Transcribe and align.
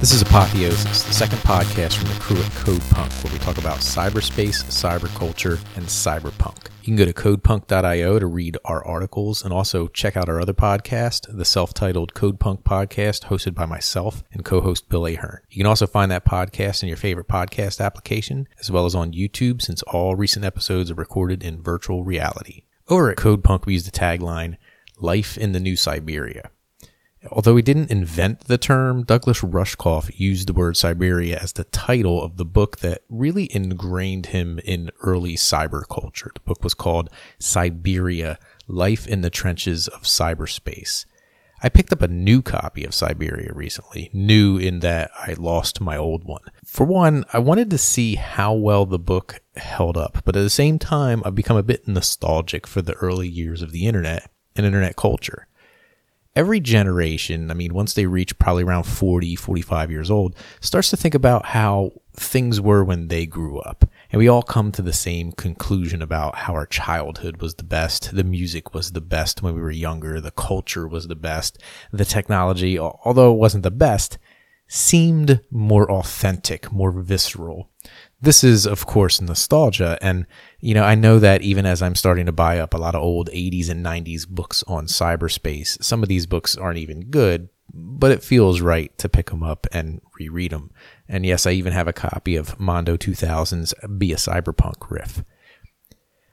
This 0.00 0.14
is 0.14 0.22
Apotheosis, 0.22 1.02
the 1.02 1.12
second 1.12 1.40
podcast 1.40 1.98
from 1.98 2.08
the 2.08 2.18
crew 2.20 2.42
at 2.42 2.50
Code 2.52 2.80
Punk, 2.88 3.12
where 3.22 3.30
we 3.34 3.38
talk 3.38 3.58
about 3.58 3.80
cyberspace, 3.80 4.64
cyberculture, 4.64 5.60
and 5.76 5.84
cyberpunk. 5.84 6.68
You 6.80 6.86
can 6.86 6.96
go 6.96 7.04
to 7.04 7.12
codepunk.io 7.12 8.18
to 8.18 8.26
read 8.26 8.56
our 8.64 8.82
articles 8.86 9.44
and 9.44 9.52
also 9.52 9.88
check 9.88 10.16
out 10.16 10.30
our 10.30 10.40
other 10.40 10.54
podcast, 10.54 11.36
the 11.36 11.44
self 11.44 11.74
titled 11.74 12.14
Code 12.14 12.40
Punk 12.40 12.64
podcast, 12.64 13.24
hosted 13.24 13.54
by 13.54 13.66
myself 13.66 14.24
and 14.32 14.42
co 14.42 14.62
host 14.62 14.88
Bill 14.88 15.04
Ahern. 15.04 15.40
You 15.50 15.58
can 15.58 15.68
also 15.68 15.86
find 15.86 16.10
that 16.10 16.24
podcast 16.24 16.82
in 16.82 16.88
your 16.88 16.96
favorite 16.96 17.28
podcast 17.28 17.78
application, 17.84 18.48
as 18.58 18.70
well 18.70 18.86
as 18.86 18.94
on 18.94 19.12
YouTube, 19.12 19.60
since 19.60 19.82
all 19.82 20.16
recent 20.16 20.46
episodes 20.46 20.90
are 20.90 20.94
recorded 20.94 21.44
in 21.44 21.62
virtual 21.62 22.04
reality. 22.04 22.62
Over 22.88 23.10
at 23.10 23.18
Code 23.18 23.44
Punk, 23.44 23.66
we 23.66 23.74
use 23.74 23.84
the 23.84 23.90
tagline 23.90 24.56
Life 24.96 25.36
in 25.36 25.52
the 25.52 25.60
New 25.60 25.74
Cyberia. 25.74 26.48
Although 27.28 27.56
he 27.56 27.62
didn't 27.62 27.90
invent 27.90 28.46
the 28.46 28.56
term, 28.56 29.04
Douglas 29.04 29.42
Rushkoff 29.42 30.18
used 30.18 30.48
the 30.48 30.54
word 30.54 30.74
Cyberia 30.74 31.36
as 31.36 31.52
the 31.52 31.64
title 31.64 32.22
of 32.22 32.38
the 32.38 32.46
book 32.46 32.78
that 32.78 33.02
really 33.10 33.54
ingrained 33.54 34.26
him 34.26 34.58
in 34.64 34.90
early 35.02 35.34
cyber 35.34 35.82
culture. 35.86 36.30
The 36.34 36.40
book 36.40 36.64
was 36.64 36.72
called 36.72 37.10
Cyberia 37.38 38.38
Life 38.66 39.06
in 39.06 39.20
the 39.20 39.28
Trenches 39.28 39.86
of 39.86 40.02
Cyberspace. 40.02 41.04
I 41.62 41.68
picked 41.68 41.92
up 41.92 42.00
a 42.00 42.08
new 42.08 42.40
copy 42.40 42.84
of 42.84 42.92
Cyberia 42.92 43.54
recently, 43.54 44.08
new 44.14 44.56
in 44.56 44.80
that 44.80 45.10
I 45.14 45.34
lost 45.34 45.78
my 45.78 45.98
old 45.98 46.24
one. 46.24 46.40
For 46.64 46.86
one, 46.86 47.26
I 47.34 47.38
wanted 47.38 47.68
to 47.68 47.78
see 47.78 48.14
how 48.14 48.54
well 48.54 48.86
the 48.86 48.98
book 48.98 49.42
held 49.56 49.98
up, 49.98 50.22
but 50.24 50.36
at 50.36 50.42
the 50.42 50.48
same 50.48 50.78
time, 50.78 51.20
I've 51.26 51.34
become 51.34 51.58
a 51.58 51.62
bit 51.62 51.86
nostalgic 51.86 52.66
for 52.66 52.80
the 52.80 52.94
early 52.94 53.28
years 53.28 53.60
of 53.60 53.72
the 53.72 53.86
internet 53.86 54.30
and 54.56 54.64
internet 54.64 54.96
culture 54.96 55.46
every 56.40 56.58
generation, 56.58 57.50
I 57.50 57.54
mean, 57.54 57.74
once 57.74 57.92
they 57.92 58.06
reach 58.06 58.38
probably 58.38 58.62
around 58.62 58.84
40, 58.84 59.36
45 59.36 59.90
years 59.90 60.10
old, 60.10 60.34
starts 60.62 60.88
to 60.88 60.96
think 60.96 61.14
about 61.14 61.44
how 61.44 61.92
things 62.14 62.62
were 62.62 62.82
when 62.82 63.08
they 63.08 63.26
grew 63.26 63.58
up. 63.58 63.84
And 64.10 64.18
we 64.18 64.26
all 64.26 64.42
come 64.42 64.72
to 64.72 64.80
the 64.80 64.94
same 64.94 65.32
conclusion 65.32 66.00
about 66.00 66.36
how 66.36 66.54
our 66.54 66.64
childhood 66.64 67.42
was 67.42 67.56
the 67.56 67.64
best, 67.64 68.16
the 68.16 68.24
music 68.24 68.72
was 68.72 68.92
the 68.92 69.02
best 69.02 69.42
when 69.42 69.54
we 69.54 69.60
were 69.60 69.70
younger, 69.70 70.18
the 70.18 70.30
culture 70.30 70.88
was 70.88 71.08
the 71.08 71.14
best, 71.14 71.62
the 71.92 72.06
technology, 72.06 72.78
although 72.78 73.34
it 73.34 73.38
wasn't 73.38 73.62
the 73.62 73.70
best, 73.70 74.16
seemed 74.72 75.40
more 75.50 75.90
authentic, 75.90 76.70
more 76.70 76.92
visceral. 76.92 77.68
This 78.20 78.44
is, 78.44 78.66
of 78.66 78.86
course, 78.86 79.20
nostalgia. 79.20 79.98
And, 80.00 80.26
you 80.60 80.74
know, 80.74 80.84
I 80.84 80.94
know 80.94 81.18
that 81.18 81.42
even 81.42 81.66
as 81.66 81.82
I'm 81.82 81.96
starting 81.96 82.26
to 82.26 82.32
buy 82.32 82.60
up 82.60 82.72
a 82.72 82.78
lot 82.78 82.94
of 82.94 83.02
old 83.02 83.28
80s 83.30 83.68
and 83.68 83.84
90s 83.84 84.28
books 84.28 84.62
on 84.68 84.86
cyberspace, 84.86 85.82
some 85.82 86.04
of 86.04 86.08
these 86.08 86.26
books 86.26 86.56
aren't 86.56 86.78
even 86.78 87.10
good, 87.10 87.48
but 87.74 88.12
it 88.12 88.22
feels 88.22 88.60
right 88.60 88.96
to 88.98 89.08
pick 89.08 89.30
them 89.30 89.42
up 89.42 89.66
and 89.72 90.02
reread 90.20 90.52
them. 90.52 90.70
And 91.08 91.26
yes, 91.26 91.46
I 91.46 91.50
even 91.50 91.72
have 91.72 91.88
a 91.88 91.92
copy 91.92 92.36
of 92.36 92.60
Mondo 92.60 92.96
2000's 92.96 93.74
Be 93.98 94.12
a 94.12 94.16
Cyberpunk 94.16 94.88
riff. 94.88 95.24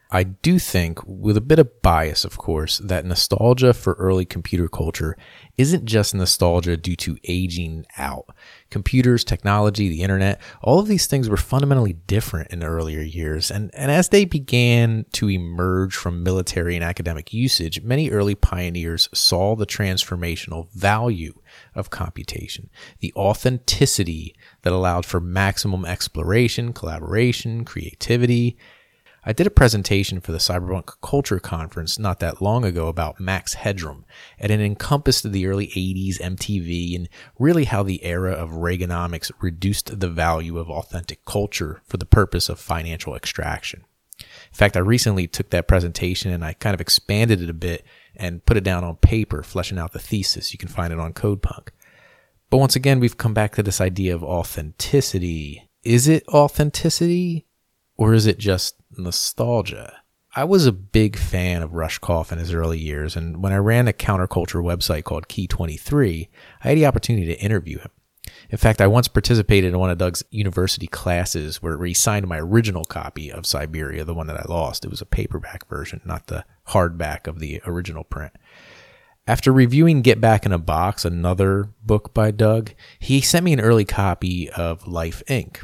I 0.09 0.23
do 0.23 0.57
think, 0.57 0.99
with 1.05 1.35
a 1.35 1.41
bit 1.41 1.59
of 1.59 1.81
bias, 1.81 2.23
of 2.23 2.37
course, 2.37 2.77
that 2.77 3.05
nostalgia 3.05 3.73
for 3.73 3.93
early 3.93 4.23
computer 4.23 4.69
culture 4.69 5.17
isn't 5.57 5.85
just 5.85 6.15
nostalgia 6.15 6.77
due 6.77 6.95
to 6.97 7.17
aging 7.25 7.85
out. 7.97 8.25
Computers, 8.69 9.25
technology, 9.25 9.89
the 9.89 10.03
internet, 10.03 10.39
all 10.61 10.79
of 10.79 10.87
these 10.87 11.07
things 11.07 11.29
were 11.29 11.35
fundamentally 11.35 11.93
different 11.93 12.51
in 12.51 12.59
the 12.59 12.67
earlier 12.67 13.01
years. 13.01 13.51
And, 13.51 13.69
and 13.73 13.91
as 13.91 14.09
they 14.09 14.23
began 14.23 15.05
to 15.13 15.29
emerge 15.29 15.95
from 15.95 16.23
military 16.23 16.75
and 16.75 16.85
academic 16.85 17.33
usage, 17.33 17.81
many 17.81 18.09
early 18.09 18.35
pioneers 18.35 19.09
saw 19.13 19.55
the 19.55 19.65
transformational 19.65 20.71
value 20.71 21.33
of 21.75 21.89
computation, 21.89 22.69
the 22.99 23.11
authenticity 23.15 24.35
that 24.61 24.71
allowed 24.71 25.05
for 25.05 25.19
maximum 25.19 25.83
exploration, 25.85 26.71
collaboration, 26.71 27.65
creativity, 27.65 28.57
I 29.27 29.33
did 29.33 29.45
a 29.45 29.51
presentation 29.51 30.21
for 30.21 30.31
the 30.31 30.37
Cyberpunk 30.37 31.01
Culture 31.01 31.41
Conference 31.41 31.99
not 31.99 32.21
that 32.21 32.41
long 32.41 32.63
ago 32.63 32.87
about 32.87 33.19
Max 33.19 33.55
Headroom, 33.55 34.05
and 34.39 34.53
it 34.53 34.61
encompassed 34.61 35.29
the 35.29 35.47
early 35.47 35.67
80s 35.67 36.21
MTV 36.21 36.95
and 36.95 37.09
really 37.37 37.65
how 37.65 37.83
the 37.83 38.05
era 38.05 38.31
of 38.31 38.51
Reaganomics 38.51 39.29
reduced 39.41 39.99
the 39.99 40.07
value 40.07 40.57
of 40.57 40.69
authentic 40.69 41.25
culture 41.25 41.81
for 41.85 41.97
the 41.97 42.05
purpose 42.05 42.47
of 42.47 42.57
financial 42.57 43.15
extraction. 43.15 43.83
In 44.17 44.53
fact, 44.53 44.77
I 44.77 44.79
recently 44.79 45.27
took 45.27 45.49
that 45.49 45.67
presentation 45.67 46.31
and 46.31 46.45
I 46.45 46.53
kind 46.53 46.73
of 46.73 46.79
expanded 46.79 47.41
it 47.41 47.49
a 47.49 47.53
bit 47.53 47.83
and 48.15 48.45
put 48.45 48.55
it 48.55 48.63
down 48.63 48.85
on 48.85 48.95
paper, 48.95 49.43
fleshing 49.43 49.77
out 49.77 49.91
the 49.91 49.99
thesis. 49.99 50.53
You 50.53 50.57
can 50.57 50.69
find 50.69 50.93
it 50.93 51.01
on 51.01 51.11
CodePunk. 51.11 51.67
But 52.49 52.59
once 52.59 52.77
again, 52.77 53.01
we've 53.01 53.17
come 53.17 53.33
back 53.33 53.55
to 53.55 53.63
this 53.63 53.81
idea 53.81 54.15
of 54.15 54.23
authenticity. 54.23 55.69
Is 55.83 56.07
it 56.07 56.25
authenticity 56.29 57.46
or 57.97 58.13
is 58.13 58.25
it 58.25 58.37
just 58.37 58.75
nostalgia. 58.97 60.01
I 60.35 60.43
was 60.43 60.67
a 60.67 60.71
big 60.71 61.17
fan 61.17 61.63
of 61.63 61.71
Rushkoff 61.71 62.31
in 62.31 62.37
his 62.37 62.53
early 62.53 62.77
years, 62.77 63.15
and 63.15 63.41
when 63.41 63.53
I 63.53 63.57
ran 63.57 63.87
a 63.87 63.93
counterculture 63.93 64.61
website 64.61 65.03
called 65.03 65.27
Key 65.27 65.47
23, 65.47 66.29
I 66.63 66.67
had 66.67 66.77
the 66.77 66.85
opportunity 66.85 67.25
to 67.27 67.41
interview 67.41 67.79
him. 67.79 67.89
In 68.49 68.57
fact, 68.57 68.81
I 68.81 68.87
once 68.87 69.07
participated 69.07 69.73
in 69.73 69.79
one 69.79 69.89
of 69.89 69.97
Doug's 69.97 70.23
university 70.29 70.85
classes 70.85 71.61
where 71.61 71.83
he 71.83 71.93
signed 71.93 72.27
my 72.27 72.39
original 72.39 72.85
copy 72.85 73.31
of 73.31 73.45
Cyberia, 73.45 74.05
the 74.05 74.13
one 74.13 74.27
that 74.27 74.39
I 74.39 74.45
lost. 74.47 74.85
It 74.85 74.91
was 74.91 75.01
a 75.01 75.05
paperback 75.05 75.67
version, 75.67 76.01
not 76.05 76.27
the 76.27 76.45
hardback 76.69 77.25
of 77.25 77.39
the 77.39 77.61
original 77.65 78.03
print. 78.03 78.33
After 79.25 79.51
reviewing 79.51 80.01
Get 80.01 80.21
Back 80.21 80.45
in 80.45 80.53
a 80.53 80.57
Box, 80.57 81.03
another 81.03 81.69
book 81.83 82.13
by 82.13 82.31
Doug, 82.31 82.73
he 82.99 83.21
sent 83.21 83.43
me 83.43 83.53
an 83.53 83.59
early 83.59 83.85
copy 83.85 84.49
of 84.51 84.87
Life 84.87 85.23
Inc 85.27 85.63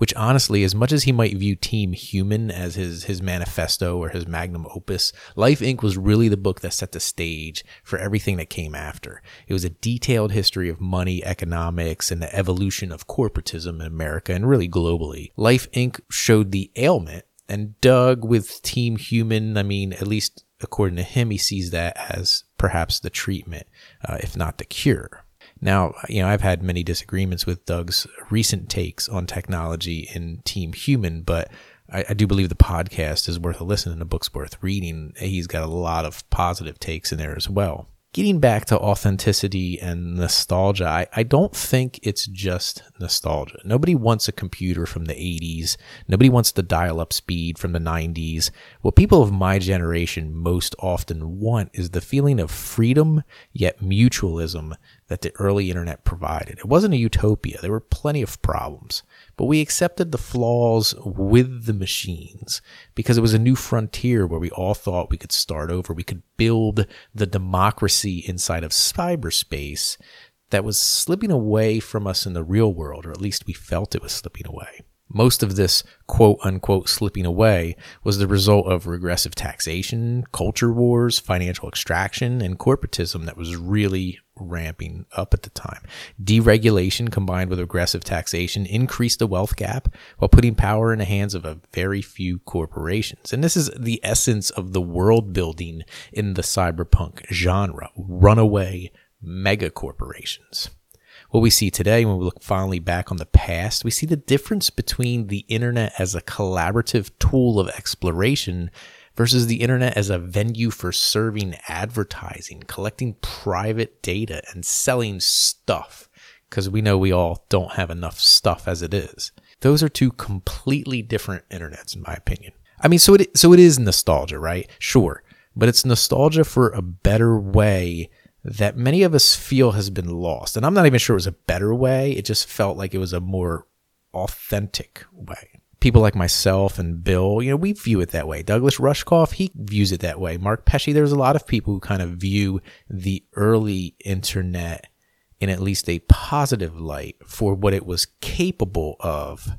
which 0.00 0.14
honestly, 0.14 0.64
as 0.64 0.74
much 0.74 0.92
as 0.92 1.02
he 1.02 1.12
might 1.12 1.36
view 1.36 1.54
Team 1.54 1.92
Human 1.92 2.50
as 2.50 2.74
his, 2.74 3.04
his 3.04 3.20
manifesto 3.20 3.98
or 3.98 4.08
his 4.08 4.26
magnum 4.26 4.66
opus, 4.74 5.12
Life 5.36 5.60
Inc. 5.60 5.82
was 5.82 5.98
really 5.98 6.26
the 6.26 6.38
book 6.38 6.62
that 6.62 6.72
set 6.72 6.92
the 6.92 7.00
stage 7.00 7.62
for 7.84 7.98
everything 7.98 8.38
that 8.38 8.48
came 8.48 8.74
after. 8.74 9.20
It 9.46 9.52
was 9.52 9.62
a 9.62 9.68
detailed 9.68 10.32
history 10.32 10.70
of 10.70 10.80
money, 10.80 11.22
economics, 11.22 12.10
and 12.10 12.22
the 12.22 12.34
evolution 12.34 12.92
of 12.92 13.08
corporatism 13.08 13.78
in 13.78 13.86
America 13.86 14.32
and 14.32 14.48
really 14.48 14.70
globally. 14.70 15.32
Life 15.36 15.70
Inc. 15.72 16.00
showed 16.10 16.50
the 16.50 16.70
ailment, 16.76 17.26
and 17.46 17.78
Doug 17.82 18.24
with 18.24 18.62
Team 18.62 18.96
Human, 18.96 19.58
I 19.58 19.64
mean, 19.64 19.92
at 19.92 20.06
least 20.06 20.44
according 20.62 20.96
to 20.96 21.02
him, 21.02 21.28
he 21.28 21.36
sees 21.36 21.72
that 21.72 21.94
as 22.08 22.44
perhaps 22.56 23.00
the 23.00 23.10
treatment, 23.10 23.66
uh, 24.08 24.16
if 24.20 24.34
not 24.34 24.56
the 24.56 24.64
cure. 24.64 25.26
Now, 25.60 25.94
you 26.08 26.22
know, 26.22 26.28
I've 26.28 26.40
had 26.40 26.62
many 26.62 26.82
disagreements 26.82 27.46
with 27.46 27.66
Doug's 27.66 28.06
recent 28.30 28.68
takes 28.68 29.08
on 29.08 29.26
technology 29.26 30.08
in 30.14 30.42
Team 30.44 30.72
Human, 30.72 31.22
but 31.22 31.50
I, 31.92 32.04
I, 32.08 32.14
do 32.14 32.26
believe 32.26 32.48
the 32.48 32.54
podcast 32.54 33.28
is 33.28 33.38
worth 33.38 33.60
a 33.60 33.64
listen 33.64 33.92
and 33.92 34.00
the 34.00 34.06
book's 34.06 34.32
worth 34.32 34.56
reading. 34.62 35.12
He's 35.18 35.46
got 35.46 35.62
a 35.62 35.66
lot 35.66 36.04
of 36.04 36.28
positive 36.30 36.78
takes 36.78 37.12
in 37.12 37.18
there 37.18 37.36
as 37.36 37.48
well 37.48 37.88
getting 38.12 38.40
back 38.40 38.64
to 38.64 38.78
authenticity 38.78 39.80
and 39.80 40.16
nostalgia, 40.16 40.86
I, 40.86 41.06
I 41.14 41.22
don't 41.22 41.54
think 41.54 42.00
it's 42.02 42.26
just 42.26 42.82
nostalgia. 42.98 43.58
Nobody 43.64 43.94
wants 43.94 44.26
a 44.26 44.32
computer 44.32 44.84
from 44.84 45.04
the 45.04 45.14
80s. 45.14 45.76
Nobody 46.08 46.28
wants 46.28 46.50
the 46.50 46.62
dial 46.62 47.00
up 47.00 47.12
speed 47.12 47.58
from 47.58 47.72
the 47.72 47.78
90s. 47.78 48.50
What 48.80 48.96
people 48.96 49.22
of 49.22 49.32
my 49.32 49.58
generation 49.58 50.34
most 50.34 50.74
often 50.80 51.38
want 51.38 51.70
is 51.72 51.90
the 51.90 52.00
feeling 52.00 52.40
of 52.40 52.50
freedom, 52.50 53.22
yet 53.52 53.80
mutualism 53.80 54.74
that 55.10 55.20
the 55.20 55.32
early 55.38 55.68
internet 55.68 56.02
provided. 56.04 56.58
It 56.58 56.64
wasn't 56.64 56.94
a 56.94 56.96
utopia. 56.96 57.58
There 57.60 57.70
were 57.70 57.80
plenty 57.80 58.22
of 58.22 58.40
problems 58.40 59.02
but 59.40 59.46
we 59.46 59.62
accepted 59.62 60.12
the 60.12 60.18
flaws 60.18 60.94
with 61.02 61.64
the 61.64 61.72
machines 61.72 62.60
because 62.94 63.16
it 63.16 63.22
was 63.22 63.32
a 63.32 63.38
new 63.38 63.56
frontier 63.56 64.26
where 64.26 64.38
we 64.38 64.50
all 64.50 64.74
thought 64.74 65.08
we 65.08 65.16
could 65.16 65.32
start 65.32 65.70
over. 65.70 65.94
We 65.94 66.02
could 66.02 66.22
build 66.36 66.84
the 67.14 67.26
democracy 67.26 68.18
inside 68.18 68.64
of 68.64 68.72
cyberspace 68.72 69.96
that 70.50 70.62
was 70.62 70.78
slipping 70.78 71.30
away 71.30 71.80
from 71.80 72.06
us 72.06 72.26
in 72.26 72.34
the 72.34 72.44
real 72.44 72.74
world, 72.74 73.06
or 73.06 73.12
at 73.12 73.20
least 73.22 73.46
we 73.46 73.54
felt 73.54 73.94
it 73.94 74.02
was 74.02 74.12
slipping 74.12 74.46
away. 74.46 74.82
Most 75.12 75.42
of 75.42 75.56
this 75.56 75.82
quote 76.06 76.38
unquote 76.44 76.88
slipping 76.88 77.26
away 77.26 77.76
was 78.04 78.18
the 78.18 78.28
result 78.28 78.66
of 78.66 78.86
regressive 78.86 79.34
taxation, 79.34 80.24
culture 80.32 80.72
wars, 80.72 81.18
financial 81.18 81.68
extraction, 81.68 82.40
and 82.40 82.58
corporatism 82.58 83.26
that 83.26 83.36
was 83.36 83.56
really 83.56 84.20
ramping 84.36 85.06
up 85.16 85.34
at 85.34 85.42
the 85.42 85.50
time. 85.50 85.82
Deregulation 86.22 87.10
combined 87.10 87.50
with 87.50 87.58
aggressive 87.58 88.04
taxation 88.04 88.64
increased 88.64 89.18
the 89.18 89.26
wealth 89.26 89.56
gap 89.56 89.92
while 90.18 90.28
putting 90.28 90.54
power 90.54 90.92
in 90.92 91.00
the 91.00 91.04
hands 91.04 91.34
of 91.34 91.44
a 91.44 91.58
very 91.74 92.00
few 92.00 92.38
corporations. 92.40 93.32
And 93.32 93.42
this 93.42 93.56
is 93.56 93.68
the 93.76 94.00
essence 94.04 94.50
of 94.50 94.72
the 94.72 94.80
world 94.80 95.32
building 95.32 95.82
in 96.12 96.34
the 96.34 96.42
cyberpunk 96.42 97.26
genre 97.32 97.90
runaway 97.96 98.92
mega 99.20 99.70
corporations 99.70 100.70
what 101.30 101.40
we 101.40 101.50
see 101.50 101.70
today 101.70 102.04
when 102.04 102.18
we 102.18 102.24
look 102.24 102.42
finally 102.42 102.78
back 102.80 103.10
on 103.10 103.16
the 103.16 103.26
past, 103.26 103.84
we 103.84 103.90
see 103.90 104.06
the 104.06 104.16
difference 104.16 104.68
between 104.68 105.28
the 105.28 105.44
internet 105.48 105.92
as 105.98 106.14
a 106.14 106.20
collaborative 106.22 107.10
tool 107.18 107.60
of 107.60 107.68
exploration 107.70 108.70
versus 109.14 109.46
the 109.46 109.60
internet 109.60 109.96
as 109.96 110.10
a 110.10 110.18
venue 110.18 110.70
for 110.70 110.92
serving 110.92 111.56
advertising, 111.68 112.62
collecting 112.66 113.14
private 113.20 114.02
data, 114.02 114.42
and 114.52 114.64
selling 114.64 115.20
stuff, 115.20 116.08
because 116.48 116.68
we 116.68 116.82
know 116.82 116.98
we 116.98 117.12
all 117.12 117.44
don't 117.48 117.72
have 117.72 117.90
enough 117.90 118.18
stuff 118.18 118.66
as 118.66 118.82
it 118.82 118.92
is. 118.92 119.30
Those 119.60 119.82
are 119.82 119.88
two 119.88 120.10
completely 120.12 121.02
different 121.02 121.48
internets, 121.48 121.94
in 121.94 122.02
my 122.02 122.14
opinion. 122.14 122.52
I 122.80 122.88
mean, 122.88 122.98
so 122.98 123.14
it 123.14 123.36
so 123.36 123.52
it 123.52 123.60
is 123.60 123.78
nostalgia, 123.78 124.38
right? 124.38 124.68
Sure, 124.78 125.22
but 125.54 125.68
it's 125.68 125.84
nostalgia 125.84 126.44
for 126.44 126.70
a 126.70 126.82
better 126.82 127.38
way 127.38 128.10
that 128.44 128.76
many 128.76 129.02
of 129.02 129.14
us 129.14 129.34
feel 129.34 129.72
has 129.72 129.90
been 129.90 130.08
lost. 130.08 130.56
And 130.56 130.64
I'm 130.64 130.74
not 130.74 130.86
even 130.86 130.98
sure 130.98 131.14
it 131.14 131.18
was 131.18 131.26
a 131.26 131.32
better 131.32 131.74
way. 131.74 132.12
It 132.12 132.24
just 132.24 132.48
felt 132.48 132.76
like 132.76 132.94
it 132.94 132.98
was 132.98 133.12
a 133.12 133.20
more 133.20 133.66
authentic 134.14 135.04
way. 135.12 135.60
People 135.80 136.02
like 136.02 136.14
myself 136.14 136.78
and 136.78 137.02
Bill, 137.02 137.40
you 137.42 137.50
know, 137.50 137.56
we 137.56 137.72
view 137.72 138.00
it 138.00 138.10
that 138.10 138.28
way. 138.28 138.42
Douglas 138.42 138.76
Rushkoff, 138.76 139.32
he 139.32 139.50
views 139.54 139.92
it 139.92 140.00
that 140.00 140.20
way. 140.20 140.36
Mark 140.36 140.66
Pesce, 140.66 140.92
there's 140.92 141.12
a 141.12 141.18
lot 141.18 141.36
of 141.36 141.46
people 141.46 141.72
who 141.72 141.80
kind 141.80 142.02
of 142.02 142.10
view 142.10 142.60
the 142.88 143.24
early 143.34 143.94
internet 144.04 144.88
in 145.38 145.48
at 145.48 145.60
least 145.60 145.88
a 145.88 146.00
positive 146.00 146.78
light 146.78 147.16
for 147.26 147.54
what 147.54 147.72
it 147.72 147.86
was 147.86 148.06
capable 148.20 148.96
of 149.00 149.52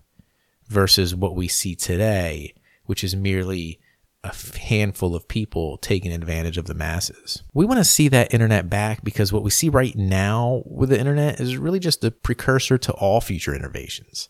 versus 0.67 1.15
what 1.15 1.35
we 1.35 1.47
see 1.47 1.75
today, 1.75 2.53
which 2.85 3.03
is 3.03 3.15
merely 3.15 3.79
a 4.23 4.33
handful 4.59 5.15
of 5.15 5.27
people 5.27 5.77
taking 5.77 6.11
advantage 6.11 6.57
of 6.57 6.65
the 6.65 6.73
masses. 6.73 7.43
We 7.53 7.65
want 7.65 7.79
to 7.79 7.83
see 7.83 8.07
that 8.09 8.33
internet 8.33 8.69
back 8.69 9.03
because 9.03 9.33
what 9.33 9.43
we 9.43 9.49
see 9.49 9.69
right 9.69 9.95
now 9.95 10.63
with 10.65 10.89
the 10.89 10.99
internet 10.99 11.39
is 11.39 11.57
really 11.57 11.79
just 11.79 12.03
a 12.03 12.11
precursor 12.11 12.77
to 12.77 12.91
all 12.93 13.19
future 13.19 13.55
innovations 13.55 14.29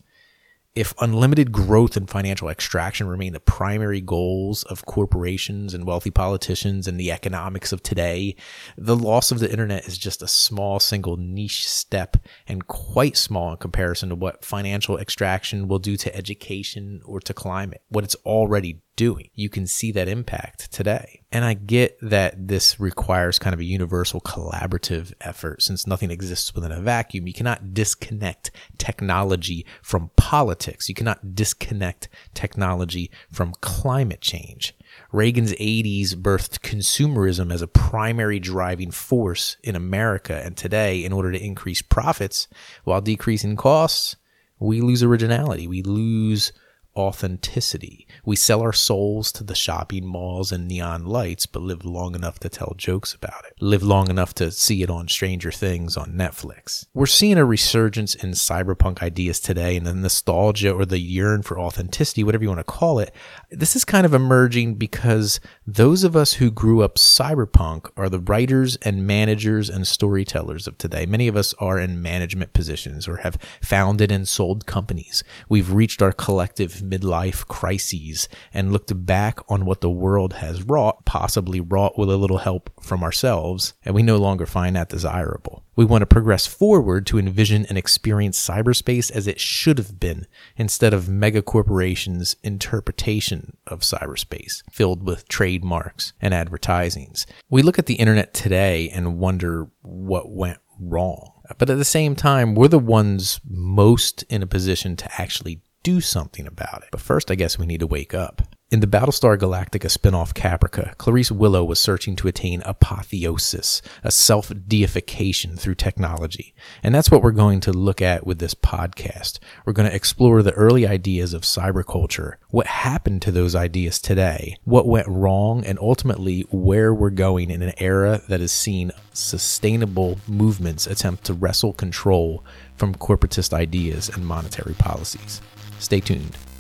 if 0.74 0.94
unlimited 1.02 1.52
growth 1.52 1.98
and 1.98 2.10
financial 2.10 2.48
extraction 2.48 3.08
remain 3.08 3.34
the 3.34 3.42
primary 3.42 4.00
goals 4.00 4.64
of 4.64 4.86
corporations 4.86 5.74
and 5.74 5.86
wealthy 5.86 6.12
politicians 6.12 6.88
and 6.88 6.98
the 6.98 7.12
economics 7.12 7.74
of 7.74 7.84
today, 7.84 8.36
the 8.78 8.96
loss 8.96 9.32
of 9.32 9.40
the 9.40 9.52
internet 9.52 9.86
is 9.86 9.98
just 9.98 10.22
a 10.22 10.28
small 10.28 10.80
single 10.80 11.18
niche 11.18 11.68
step 11.68 12.16
and 12.48 12.68
quite 12.68 13.18
small 13.18 13.52
in 13.52 13.58
comparison 13.58 14.10
to 14.10 14.16
what 14.16 14.46
financial 14.46 14.98
extraction 14.98 15.68
will 15.68 15.80
do 15.80 15.98
to 15.98 16.16
education 16.16 17.02
or 17.04 17.20
to 17.20 17.34
climate, 17.34 17.82
what 17.90 18.06
it's 18.06 18.16
already 18.26 18.82
doing. 18.96 19.30
You 19.34 19.50
can 19.50 19.68
see 19.68 19.92
that 19.94 20.08
impact 20.08 20.72
today. 20.72 21.24
And 21.32 21.46
I 21.46 21.54
get 21.54 21.98
that 22.02 22.48
this 22.48 22.80
requires 22.80 23.40
kind 23.40 23.54
of 23.54 23.60
a 23.60 23.66
universal 23.66 24.22
collaborative 24.22 25.14
effort 25.22 25.64
since 25.64 25.88
nothing 25.88 26.12
exists 26.12 26.54
within 26.54 26.72
a 26.72 26.82
vacuum. 26.82 27.28
You 27.28 27.34
cannot 27.34 27.74
disconnect 27.74 28.52
technology 28.78 29.66
from 29.82 30.12
politics. 30.18 30.90
You 30.90 30.96
cannot 30.96 31.36
disconnect 31.36 32.10
technology 32.34 33.10
from 33.32 33.54
climate 33.62 34.22
change. 34.22 34.76
Reagan's 35.12 35.54
80s 35.54 36.16
birthed 36.16 36.60
consumerism 36.60 37.54
as 37.54 37.62
a 37.62 37.68
primary 37.68 38.40
driving 38.40 38.92
force 38.92 39.58
in 39.64 39.76
America. 39.76 40.42
And 40.44 40.58
today, 40.58 41.04
in 41.04 41.14
order 41.14 41.32
to 41.32 41.44
increase 41.44 41.82
profits 41.82 42.48
while 42.84 43.02
decreasing 43.02 43.56
costs, 43.56 44.16
we 44.60 44.82
lose 44.82 45.02
originality. 45.02 45.68
We 45.68 45.82
lose 45.82 46.52
authenticity. 46.96 48.08
We 48.26 48.36
sell 48.36 48.62
our 48.62 48.74
souls 48.74 49.32
to 49.34 49.44
the 49.44 49.56
shopping 49.56 50.06
malls 50.06 50.52
and 50.52 50.68
neon 50.68 51.06
lights, 51.06 51.46
but 51.46 51.62
live 51.62 51.86
long 51.86 52.16
enough 52.16 52.40
to 52.40 52.50
tell 52.50 52.74
jokes 52.78 53.14
about 53.14 53.46
it. 53.46 53.54
Live 53.62 53.84
long 53.84 54.10
enough 54.10 54.34
to 54.36 54.52
see 54.52 54.84
it 54.84 54.90
on 54.90 55.08
Stranger 55.08 55.52
Things 55.52 55.98
on 55.98 56.14
Netflix. 56.14 56.86
We're 56.94 57.06
seeing 57.06 57.38
a 57.38 57.46
resurgence 57.46 58.16
in 58.16 58.32
cyberpunk 58.32 59.02
ideas 59.02 59.40
today 59.40 59.78
and 59.78 59.86
the 59.86 59.94
nostalgia 59.94 60.72
or 60.72 60.86
the 60.86 61.00
yearn 61.00 61.44
for 61.44 61.60
authenticity, 61.60 62.24
whatever 62.24 62.44
you 62.44 62.50
want 62.50 62.60
to 62.60 62.64
call 62.64 63.00
it. 63.00 63.14
This 63.50 63.76
is 63.76 63.86
kind 63.86 64.06
of 64.06 64.14
emerging 64.14 64.76
because 64.76 65.40
those 65.66 66.04
of 66.04 66.16
us 66.16 66.34
who 66.34 66.52
grew 66.52 66.82
up 66.82 66.96
cyberpunk 66.96 67.90
are 67.96 68.10
the 68.10 68.20
writers 68.20 68.76
and 68.78 69.08
managers 69.08 69.70
and 69.70 69.88
storytellers 69.88 70.68
of 70.68 70.78
today. 70.78 71.06
Many 71.06 71.28
of 71.28 71.36
us 71.36 71.54
are 71.60 71.80
in 71.80 72.02
management 72.02 72.54
positions 72.54 73.08
or 73.08 73.18
have 73.18 73.38
founded 73.62 74.12
and 74.12 74.28
sold 74.28 74.66
companies. 74.66 75.24
We've 75.48 75.72
reached 75.72 76.02
our 76.02 76.12
collective 76.12 76.81
midlife 76.82 77.48
crises 77.48 78.28
and 78.54 78.72
looked 78.72 79.06
back 79.06 79.40
on 79.50 79.66
what 79.66 79.82
the 79.82 79.90
world 79.90 80.34
has 80.34 80.64
wrought, 80.64 81.06
possibly 81.06 81.60
wrought 81.60 81.98
with 81.98 82.10
a 82.10 82.18
little 82.18 82.40
help 82.40 82.70
from 82.82 83.04
ourselves, 83.04 83.74
and 83.84 83.96
we 83.96 84.04
no 84.04 84.18
longer 84.18 84.46
find 84.46 84.76
that 84.76 84.90
desirable. 84.90 85.64
We 85.76 85.86
want 85.86 86.02
to 86.02 86.06
progress 86.06 86.46
forward 86.46 87.06
to 87.08 87.18
envision 87.18 87.66
and 87.66 87.78
experience 87.78 88.38
cyberspace 88.38 89.10
as 89.10 89.26
it 89.26 89.40
should 89.40 89.78
have 89.78 90.00
been 90.00 90.28
instead 90.58 90.94
of 90.94 91.06
megacorporations' 91.06 92.36
interpretation 92.44 93.58
of 93.68 93.82
cyberspace 93.82 94.64
filled 94.70 95.04
with 95.04 95.28
trademarks 95.28 96.14
and 96.22 96.34
advertisings. 96.34 97.26
We 97.50 97.62
look 97.62 97.80
at 97.80 97.86
the 97.86 97.96
internet 97.96 98.34
today 98.34 98.90
and 98.90 99.18
wonder 99.18 99.70
what 99.82 100.30
went 100.30 100.60
wrong. 100.82 101.32
But 101.58 101.70
at 101.70 101.78
the 101.78 101.86
same 101.86 102.16
time, 102.16 102.56
we're 102.56 102.68
the 102.68 102.80
ones 102.80 103.40
most 103.48 104.24
in 104.24 104.42
a 104.42 104.48
position 104.48 104.96
to 104.98 105.22
actually 105.22 105.62
do 105.84 106.02
something 106.02 106.48
about 106.48 106.84
it. 106.84 106.90
But 106.92 107.02
first, 107.02 107.32
I 107.32 107.36
guess 107.36 107.58
we 107.58 107.66
need 107.66 107.80
to 107.80 107.88
wake 107.88 108.14
up. 108.14 108.42
In 108.72 108.80
the 108.80 108.88
Battlestar 108.88 109.38
Galactica 109.38 109.92
spin-off 109.92 110.34
Caprica, 110.34 110.98
Clarice 110.98 111.30
Willow 111.30 111.62
was 111.62 111.78
searching 111.78 112.16
to 112.16 112.30
attain 112.30 112.62
apotheosis, 112.62 113.82
a 114.02 114.12
self 114.12 114.50
deification 114.66 115.58
through 115.58 115.76
technology. 115.76 116.54
And 116.82 116.96
that's 116.96 117.12
what 117.12 117.22
we're 117.22 117.32
going 117.32 117.60
to 117.62 117.74
look 117.74 118.02
at 118.02 118.26
with 118.26 118.40
this 118.40 118.54
podcast. 118.54 119.40
We're 119.66 119.74
going 119.74 119.90
to 119.90 119.96
explore 119.96 120.42
the 120.42 120.54
early 120.54 120.88
ideas 120.88 121.34
of 121.34 121.42
cyberculture, 121.42 122.36
what 122.48 122.66
happened 122.68 123.22
to 123.24 123.32
those 123.34 123.56
ideas 123.56 124.00
today, 124.00 124.56
what 124.64 124.88
went 124.88 125.10
wrong, 125.10 125.66
and 125.66 125.78
ultimately 125.78 126.44
where 126.50 126.94
we're 126.94 127.10
going 127.10 127.52
in 127.52 127.62
an 127.62 127.74
era 127.78 128.22
that 128.30 128.40
has 128.40 128.54
seen 128.54 128.94
sustainable 129.12 130.18
movements 130.30 130.88
attempt 130.88 131.26
to 131.26 131.34
wrestle 131.34 131.74
control 131.74 132.46
from 132.78 132.96
corporatist 132.96 133.52
ideas 133.52 134.08
and 134.08 134.26
monetary 134.26 134.76
policies. 134.76 135.42
Stay 135.82 136.00
tuned. 136.00 136.51